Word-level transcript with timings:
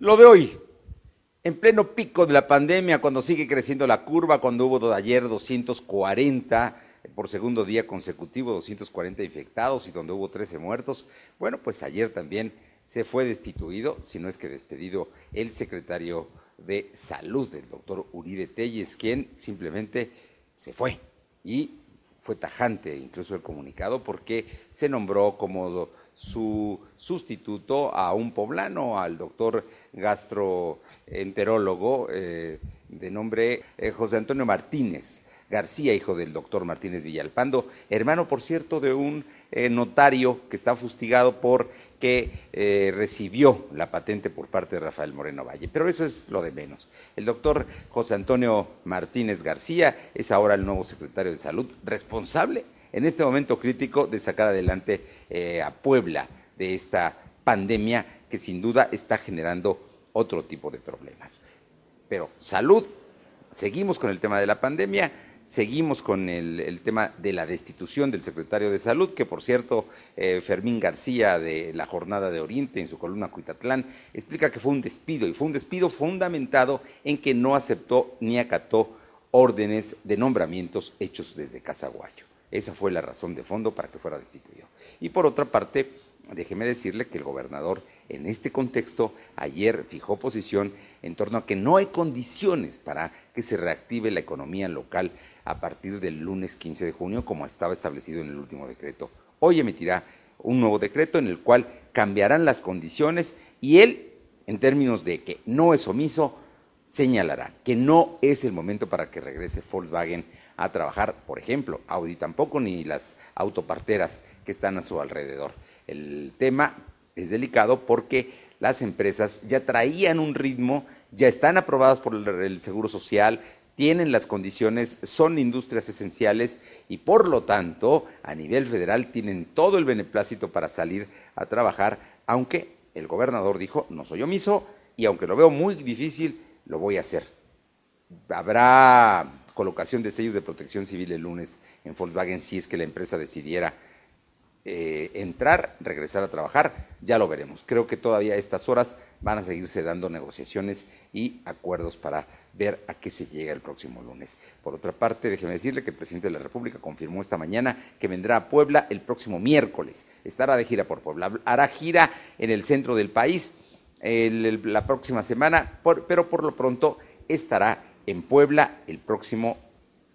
Lo 0.00 0.16
de 0.16 0.24
hoy, 0.24 0.58
en 1.44 1.60
pleno 1.60 1.94
pico 1.94 2.24
de 2.24 2.32
la 2.32 2.46
pandemia, 2.46 3.02
cuando 3.02 3.20
sigue 3.20 3.46
creciendo 3.46 3.86
la 3.86 4.02
curva, 4.02 4.40
cuando 4.40 4.64
hubo 4.64 4.94
ayer 4.94 5.28
240 5.28 6.82
por 7.14 7.28
segundo 7.28 7.66
día 7.66 7.86
consecutivo, 7.86 8.52
240 8.52 9.22
infectados 9.22 9.86
y 9.88 9.90
donde 9.90 10.14
hubo 10.14 10.30
13 10.30 10.58
muertos, 10.58 11.06
bueno, 11.38 11.58
pues 11.58 11.82
ayer 11.82 12.08
también 12.08 12.50
se 12.86 13.04
fue 13.04 13.26
destituido, 13.26 13.98
si 14.00 14.18
no 14.18 14.30
es 14.30 14.38
que 14.38 14.48
despedido, 14.48 15.08
el 15.34 15.52
secretario 15.52 16.28
de 16.56 16.88
Salud, 16.94 17.54
el 17.54 17.68
doctor 17.68 18.06
Uribe 18.14 18.46
Telles, 18.46 18.96
quien 18.96 19.28
simplemente 19.36 20.10
se 20.56 20.72
fue 20.72 20.98
y 21.44 21.72
fue 22.22 22.36
tajante 22.36 22.96
incluso 22.96 23.34
el 23.34 23.42
comunicado 23.42 24.02
porque 24.02 24.46
se 24.70 24.88
nombró 24.88 25.36
como 25.36 25.90
su 26.20 26.78
sustituto 26.98 27.94
a 27.94 28.12
un 28.12 28.32
poblano, 28.32 29.00
al 29.00 29.16
doctor 29.16 29.64
gastroenterólogo 29.94 32.08
eh, 32.12 32.58
de 32.90 33.10
nombre 33.10 33.62
eh, 33.78 33.90
José 33.90 34.18
Antonio 34.18 34.44
Martínez 34.44 35.22
García, 35.48 35.94
hijo 35.94 36.14
del 36.14 36.34
doctor 36.34 36.66
Martínez 36.66 37.04
Villalpando, 37.04 37.70
hermano, 37.88 38.28
por 38.28 38.42
cierto, 38.42 38.80
de 38.80 38.92
un 38.92 39.24
eh, 39.50 39.70
notario 39.70 40.42
que 40.50 40.56
está 40.56 40.76
fustigado 40.76 41.40
por 41.40 41.70
que 41.98 42.28
eh, 42.52 42.92
recibió 42.94 43.68
la 43.72 43.90
patente 43.90 44.28
por 44.28 44.48
parte 44.48 44.76
de 44.76 44.80
Rafael 44.80 45.14
Moreno 45.14 45.46
Valle. 45.46 45.70
Pero 45.72 45.88
eso 45.88 46.04
es 46.04 46.28
lo 46.28 46.42
de 46.42 46.52
menos. 46.52 46.88
El 47.16 47.24
doctor 47.24 47.64
José 47.88 48.12
Antonio 48.14 48.68
Martínez 48.84 49.42
García 49.42 49.96
es 50.14 50.30
ahora 50.30 50.54
el 50.54 50.66
nuevo 50.66 50.84
secretario 50.84 51.32
de 51.32 51.38
Salud, 51.38 51.66
responsable 51.82 52.66
en 52.92 53.04
este 53.04 53.24
momento 53.24 53.58
crítico 53.58 54.06
de 54.06 54.18
sacar 54.18 54.48
adelante 54.48 55.00
eh, 55.28 55.62
a 55.62 55.70
Puebla 55.70 56.26
de 56.58 56.74
esta 56.74 57.16
pandemia 57.44 58.04
que 58.28 58.38
sin 58.38 58.60
duda 58.60 58.88
está 58.92 59.18
generando 59.18 60.08
otro 60.12 60.44
tipo 60.44 60.70
de 60.70 60.78
problemas. 60.78 61.36
Pero 62.08 62.30
salud, 62.38 62.84
seguimos 63.52 63.98
con 63.98 64.10
el 64.10 64.20
tema 64.20 64.40
de 64.40 64.46
la 64.46 64.60
pandemia 64.60 65.10
Seguimos 65.50 66.00
con 66.00 66.28
el, 66.28 66.80
tema 66.84 67.12
de 67.18 67.32
la 67.32 67.44
destitución 67.44 68.12
del 68.12 68.22
secretario 68.22 68.70
de 68.70 68.78
Salud, 68.78 69.14
que 69.14 69.26
por 69.26 69.42
cierto, 69.42 69.88
eh, 70.16 70.40
Fermín 70.40 70.78
García 70.78 71.40
de 71.40 71.72
la 71.74 71.86
Jornada 71.86 72.30
de 72.30 72.38
Oriente, 72.38 72.80
en 72.80 72.86
su 72.86 73.00
columna 73.00 73.32
Cuitatlán, 73.32 73.84
explica 74.14 74.52
que 74.52 74.60
fue 74.60 74.70
un 74.70 74.80
despido, 74.80 75.26
y 75.26 75.32
fue 75.32 75.48
un 75.48 75.52
despido 75.52 75.88
fundamentado 75.88 76.80
en 77.02 77.18
que 77.18 77.34
no 77.34 77.56
aceptó 77.56 78.16
ni 78.20 78.38
acató 78.38 78.96
órdenes 79.32 79.96
de 80.04 80.16
nombramientos 80.16 80.92
hechos 81.00 81.34
desde 81.34 81.60
Casaguayo. 81.60 82.29
Esa 82.50 82.74
fue 82.74 82.90
la 82.90 83.00
razón 83.00 83.34
de 83.34 83.44
fondo 83.44 83.72
para 83.72 83.88
que 83.88 83.98
fuera 83.98 84.18
destituido. 84.18 84.66
Y 85.00 85.10
por 85.10 85.26
otra 85.26 85.44
parte, 85.44 85.90
déjeme 86.32 86.64
decirle 86.64 87.06
que 87.06 87.18
el 87.18 87.24
gobernador 87.24 87.82
en 88.08 88.26
este 88.26 88.50
contexto 88.50 89.14
ayer 89.36 89.84
fijó 89.88 90.18
posición 90.18 90.72
en 91.02 91.14
torno 91.14 91.38
a 91.38 91.46
que 91.46 91.56
no 91.56 91.76
hay 91.76 91.86
condiciones 91.86 92.78
para 92.78 93.12
que 93.34 93.42
se 93.42 93.56
reactive 93.56 94.10
la 94.10 94.20
economía 94.20 94.68
local 94.68 95.12
a 95.44 95.60
partir 95.60 96.00
del 96.00 96.20
lunes 96.20 96.56
15 96.56 96.84
de 96.84 96.92
junio, 96.92 97.24
como 97.24 97.46
estaba 97.46 97.72
establecido 97.72 98.20
en 98.20 98.28
el 98.28 98.36
último 98.36 98.66
decreto. 98.66 99.10
Hoy 99.38 99.60
emitirá 99.60 100.04
un 100.38 100.60
nuevo 100.60 100.78
decreto 100.78 101.18
en 101.18 101.28
el 101.28 101.38
cual 101.38 101.66
cambiarán 101.92 102.44
las 102.44 102.60
condiciones 102.60 103.34
y 103.60 103.78
él, 103.78 104.12
en 104.46 104.58
términos 104.58 105.04
de 105.04 105.22
que 105.22 105.40
no 105.46 105.74
es 105.74 105.86
omiso, 105.88 106.36
señalará 106.86 107.54
que 107.64 107.76
no 107.76 108.18
es 108.20 108.44
el 108.44 108.52
momento 108.52 108.88
para 108.88 109.10
que 109.10 109.20
regrese 109.20 109.62
Volkswagen 109.70 110.24
a 110.60 110.70
trabajar, 110.70 111.14
por 111.26 111.38
ejemplo, 111.38 111.80
Audi 111.88 112.16
tampoco, 112.16 112.60
ni 112.60 112.84
las 112.84 113.16
autoparteras 113.34 114.22
que 114.44 114.52
están 114.52 114.76
a 114.76 114.82
su 114.82 115.00
alrededor. 115.00 115.52
El 115.86 116.34
tema 116.36 116.74
es 117.16 117.30
delicado 117.30 117.80
porque 117.80 118.34
las 118.60 118.82
empresas 118.82 119.40
ya 119.48 119.64
traían 119.64 120.18
un 120.20 120.34
ritmo, 120.34 120.84
ya 121.12 121.28
están 121.28 121.56
aprobadas 121.56 121.98
por 121.98 122.14
el 122.14 122.60
Seguro 122.60 122.90
Social, 122.90 123.40
tienen 123.74 124.12
las 124.12 124.26
condiciones, 124.26 124.98
son 125.02 125.38
industrias 125.38 125.88
esenciales 125.88 126.60
y 126.90 126.98
por 126.98 127.26
lo 127.26 127.44
tanto 127.44 128.04
a 128.22 128.34
nivel 128.34 128.66
federal 128.66 129.10
tienen 129.12 129.46
todo 129.46 129.78
el 129.78 129.86
beneplácito 129.86 130.52
para 130.52 130.68
salir 130.68 131.08
a 131.36 131.46
trabajar, 131.46 131.98
aunque 132.26 132.76
el 132.94 133.06
gobernador 133.06 133.56
dijo, 133.56 133.86
no 133.88 134.04
soy 134.04 134.20
omiso 134.20 134.66
y 134.94 135.06
aunque 135.06 135.26
lo 135.26 135.36
veo 135.36 135.48
muy 135.48 135.74
difícil, 135.74 136.38
lo 136.66 136.78
voy 136.78 136.98
a 136.98 137.00
hacer. 137.00 137.24
Habrá 138.28 139.26
colocación 139.60 140.02
de 140.02 140.10
sellos 140.10 140.32
de 140.32 140.40
protección 140.40 140.86
civil 140.86 141.12
el 141.12 141.20
lunes 141.20 141.58
en 141.84 141.94
Volkswagen 141.94 142.40
si 142.40 142.56
es 142.56 142.66
que 142.66 142.78
la 142.78 142.84
empresa 142.84 143.18
decidiera 143.18 143.74
eh, 144.64 145.10
entrar, 145.12 145.76
regresar 145.80 146.22
a 146.22 146.28
trabajar, 146.28 146.88
ya 147.02 147.18
lo 147.18 147.28
veremos. 147.28 147.62
Creo 147.66 147.86
que 147.86 147.98
todavía 147.98 148.32
a 148.32 148.36
estas 148.38 148.70
horas 148.70 148.96
van 149.20 149.36
a 149.36 149.42
seguirse 149.42 149.82
dando 149.82 150.08
negociaciones 150.08 150.86
y 151.12 151.42
acuerdos 151.44 151.98
para 151.98 152.26
ver 152.54 152.82
a 152.86 152.94
qué 152.94 153.10
se 153.10 153.26
llega 153.26 153.52
el 153.52 153.60
próximo 153.60 154.00
lunes. 154.00 154.38
Por 154.64 154.74
otra 154.74 154.92
parte, 154.92 155.28
déjeme 155.28 155.52
decirle 155.52 155.84
que 155.84 155.90
el 155.90 155.96
presidente 155.96 156.28
de 156.28 156.32
la 156.32 156.38
República 156.38 156.78
confirmó 156.78 157.20
esta 157.20 157.36
mañana 157.36 157.76
que 157.98 158.08
vendrá 158.08 158.36
a 158.36 158.48
Puebla 158.48 158.86
el 158.88 159.02
próximo 159.02 159.40
miércoles. 159.40 160.06
Estará 160.24 160.56
de 160.56 160.64
gira 160.64 160.84
por 160.84 161.00
Puebla. 161.00 161.38
Hará 161.44 161.68
gira 161.68 162.10
en 162.38 162.50
el 162.50 162.64
centro 162.64 162.94
del 162.94 163.10
país 163.10 163.52
la 164.02 164.86
próxima 164.86 165.22
semana, 165.22 165.80
pero 166.08 166.30
por 166.30 166.44
lo 166.44 166.56
pronto 166.56 166.96
estará 167.28 167.89
en 168.06 168.22
Puebla 168.22 168.78
el 168.86 168.98
próximo 168.98 169.56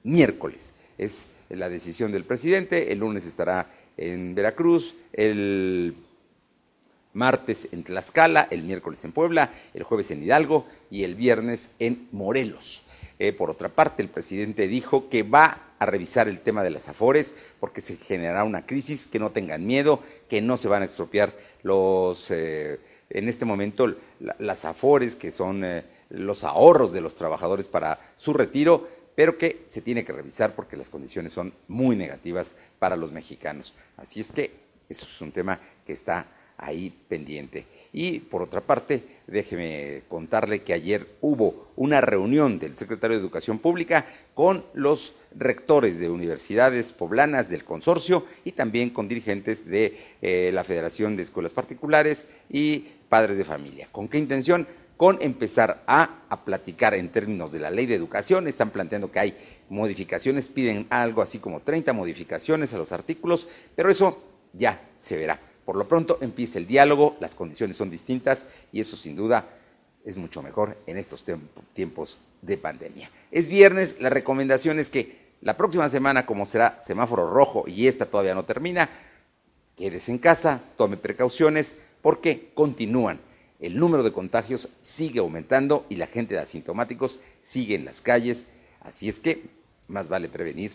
miércoles. 0.03 0.73
Es 0.97 1.28
la 1.50 1.69
decisión 1.69 2.12
del 2.12 2.23
presidente. 2.23 2.91
El 2.91 3.00
lunes 3.00 3.25
estará 3.25 3.68
en 3.97 4.35
Veracruz, 4.35 4.96
el 5.13 5.96
martes 7.13 7.69
en 7.72 7.84
Tlaxcala, 7.84 8.47
el 8.51 8.63
miércoles 8.63 9.03
en 9.06 9.12
Puebla, 9.12 9.50
el 9.73 9.84
jueves 9.84 10.12
en 10.12 10.23
Hidalgo 10.23 10.68
y 10.91 11.03
el 11.03 11.16
viernes 11.16 11.72
en 11.79 12.07
Morelos. 12.12 12.84
Eh, 13.18 13.31
por 13.31 13.50
otra 13.50 13.69
parte, 13.69 14.03
el 14.03 14.09
presidente 14.09 14.67
dijo 14.67 15.09
que 15.09 15.23
va 15.23 15.62
a 15.79 15.85
revisar 15.85 16.28
el 16.28 16.41
tema 16.41 16.63
de 16.63 16.69
las 16.69 16.90
afores 16.90 17.35
porque 17.59 17.81
se 17.81 17.96
generará 17.97 18.44
una 18.44 18.66
crisis, 18.66 19.07
que 19.07 19.19
no 19.19 19.31
tengan 19.31 19.66
miedo, 19.66 20.02
que 20.29 20.41
no 20.41 20.57
se 20.57 20.67
van 20.67 20.81
a 20.81 20.85
expropiar 20.85 21.34
los, 21.63 22.29
eh, 22.31 22.79
en 23.09 23.29
este 23.29 23.46
momento, 23.46 23.96
las 24.40 24.66
afores, 24.66 25.16
que 25.16 25.31
son 25.31 25.63
eh, 25.63 25.84
los 26.10 26.44
ahorros 26.44 26.94
de 26.94 27.02
los 27.02 27.16
trabajadores 27.16 27.68
para 27.68 28.00
su 28.16 28.34
retiro, 28.34 28.88
pero 29.16 29.38
que 29.38 29.64
se 29.66 29.82
tiene 29.82 30.04
que 30.04 30.14
revisar 30.14 30.54
porque 30.56 30.78
las 30.78 30.90
condiciones 30.90 31.34
son 31.34 31.54
muy 31.68 31.96
negativas 31.96 32.56
para 32.80 32.96
los 32.96 33.12
mexicanos. 33.12 33.74
Así 33.98 34.20
es 34.20 34.32
que 34.32 34.52
eso 34.90 35.06
es 35.06 35.22
un 35.22 35.32
tema 35.32 35.60
que 35.86 35.94
está 35.94 36.28
ahí 36.58 36.94
pendiente. 37.08 37.66
Y 37.92 38.20
por 38.20 38.42
otra 38.42 38.62
parte, 38.62 39.04
déjeme 39.28 40.04
contarle 40.08 40.62
que 40.62 40.74
ayer 40.74 41.08
hubo 41.22 41.70
una 41.76 42.02
reunión 42.02 42.60
del 42.60 42.78
secretario 42.78 43.18
de 43.18 43.22
Educación 43.22 43.60
Pública 43.60 44.06
con 44.34 44.64
los 44.74 45.14
rectores 45.36 46.00
de 46.00 46.10
universidades 46.10 46.92
poblanas 46.92 47.50
del 47.50 47.66
consorcio 47.66 48.26
y 48.44 48.54
también 48.54 48.90
con 48.90 49.08
dirigentes 49.08 49.66
de 49.66 49.98
eh, 50.22 50.52
la 50.54 50.64
Federación 50.64 51.16
de 51.16 51.24
Escuelas 51.24 51.54
Particulares 51.54 52.26
y 52.50 52.86
padres 53.10 53.38
de 53.38 53.46
familia. 53.46 53.90
¿Con 53.92 54.08
qué 54.08 54.18
intención? 54.18 54.68
Con 54.98 55.22
empezar 55.22 55.84
a, 55.88 56.22
platicar 56.44 56.94
en 56.94 57.10
términos 57.10 57.52
de 57.54 57.60
la 57.60 57.72
ley 57.72 57.86
de 57.86 57.96
educación. 57.96 58.48
Están 58.48 58.70
planteando 58.70 59.10
que 59.10 59.20
hay 59.20 59.38
modificaciones, 59.70 60.50
piden 60.50 60.86
algo 60.90 61.22
así 61.22 61.40
como 61.40 61.62
30 61.62 61.94
modificaciones 61.94 62.74
a 62.74 62.78
los 62.78 62.92
artículos, 62.92 63.48
pero 63.76 63.90
eso 63.90 64.22
ya 64.54 64.82
se 64.98 65.16
verá. 65.16 65.40
Por 65.64 65.78
lo 65.78 65.88
pronto 65.88 66.18
empieza 66.22 66.60
el 66.60 66.68
diálogo, 66.68 67.16
las 67.20 67.36
condiciones 67.36 67.78
son 67.78 67.90
distintas 67.90 68.48
y 68.72 68.82
eso 68.82 68.98
sin 68.98 69.16
duda 69.16 69.46
es 70.04 70.18
mucho 70.18 70.44
mejor 70.44 70.78
en 70.86 70.98
estos 70.98 71.26
tiempos 71.74 72.18
de 72.42 72.58
pandemia. 72.58 73.10
Es 73.32 73.48
viernes, 73.48 73.96
la 74.00 74.10
recomendación 74.10 74.78
es 74.78 74.90
que 74.90 75.26
la 75.42 75.58
próxima 75.58 75.90
semana, 75.90 76.26
como 76.26 76.46
será 76.46 76.80
semáforo 76.84 77.32
rojo 77.32 77.64
y 77.66 77.88
esta 77.88 78.06
todavía 78.06 78.36
no 78.36 78.44
termina, 78.44 78.90
quédese 79.76 80.12
en 80.12 80.20
casa, 80.20 80.62
tome 80.78 80.98
precauciones 80.98 81.78
porque 82.02 82.52
continúan 82.53 83.20
el 83.59 83.79
número 83.79 84.03
de 84.03 84.11
contagios 84.11 84.69
sigue 84.81 85.19
aumentando 85.19 85.85
y 85.90 85.96
la 85.96 86.07
gente 86.07 86.34
de 86.34 86.41
asintomáticos 86.41 87.19
sigue 87.41 87.75
en 87.75 87.85
las 87.85 88.02
calles, 88.02 88.47
así 88.81 89.07
es 89.07 89.19
que 89.19 89.43
más 89.87 90.07
vale 90.07 90.29
prevenir 90.29 90.73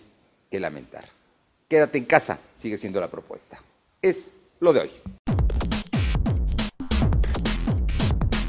que 0.51 0.61
lamentar. 0.61 1.05
Quédate 1.69 1.99
en 1.99 2.05
casa, 2.05 2.41
sigue 2.55 2.77
siendo 2.77 3.01
la 3.01 3.11
propuesta. 3.11 3.63
Es 4.03 4.33
lo 4.59 4.73
de 4.73 4.81
hoy. 4.81 5.20